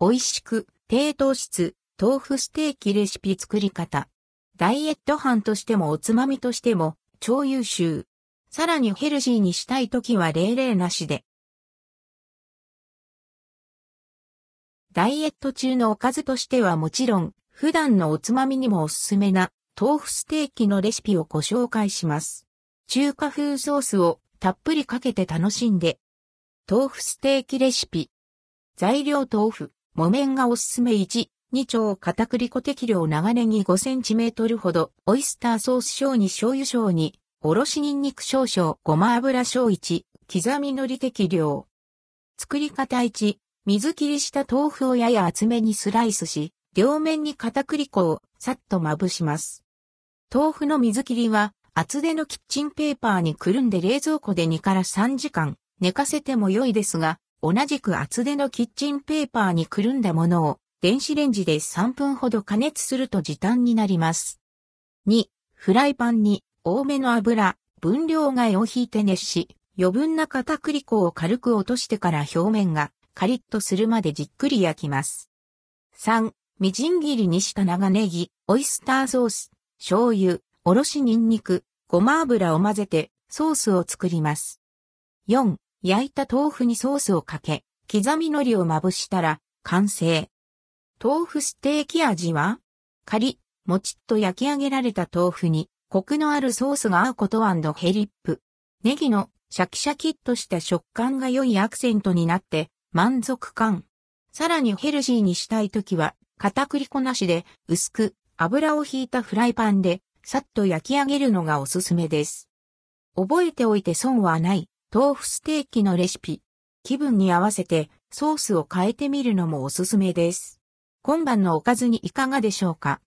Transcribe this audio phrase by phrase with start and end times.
[0.00, 4.08] 美味しく、低糖質、豆腐ステーキレシピ作り方。
[4.56, 8.06] ダイエット飯としてもおつまみとしても超優秀。
[8.48, 11.24] さらにヘルシーにしたいときは例々なしで。
[14.92, 22.46] ダイエット中のおかずとしてはもちろん、普段のおつまみにもおすすめな豆腐ステーキのレシピをご紹介します。
[22.86, 25.98] 中華風ソースをたっぷりかけて楽しんで。
[26.70, 28.12] 豆腐ステーキレシピ。
[28.76, 41.66] 材料豆腐、木綿がおすすめ1、2丁片栗粉適量長ネギ5センチメートルほど、オイスターソース小に醤油小に、おろしニンニク少々、ごま油小1、刻み海苔適量。
[42.38, 49.64] 作り方1、水切りした豆腐をやや厚めにスライスし、両面に片栗粉をさっとまぶします。
[50.32, 64.40] 豆腐の水切りは厚手のキッチンペーパーにくるんで冷蔵庫で2から3時間寝かせても良いですが、同じく厚手のキッチンペーパーにくるんだものを電子レンジで3分ほど加熱すると時短になります。
[65.06, 75.30] 2、フライパンに多めの油、分量外を引いて熱し、余分な片栗粉を軽く落としてから表面がカリッとするまでじっくり焼きます。
[75.96, 84.60] 3、みじん切りにした長ネギ、オイスターソース、醤油、おろしニンニク、ごま油を混ぜてソースを作ります。
[85.28, 90.28] 4、焼いた豆腐にソースをかけ、刻み海苔をまぶしたら完成。
[91.02, 92.58] 豆腐ステーキ味は
[93.04, 97.40] カリ、もちっと焼き上げられた豆腐にコクのあるソースが合うこと
[97.74, 98.40] ヘリップ。
[98.82, 103.84] ネギのシャキシャキっとした食感が良いアクセントになって満足感。
[104.32, 112.48] さらにヘルシーにしたいときは片栗粉なしで薄く油を引いたフライパンでさっと焼き上げるのがおすすめです。
[113.14, 116.40] 覚えておいて損はない豆腐ステーキのレシピ。
[116.82, 120.62] 気分に合わせてソースを変えてみるのもおすすめです。
[121.02, 123.02] 今晩のおかずにいかがでしょうか？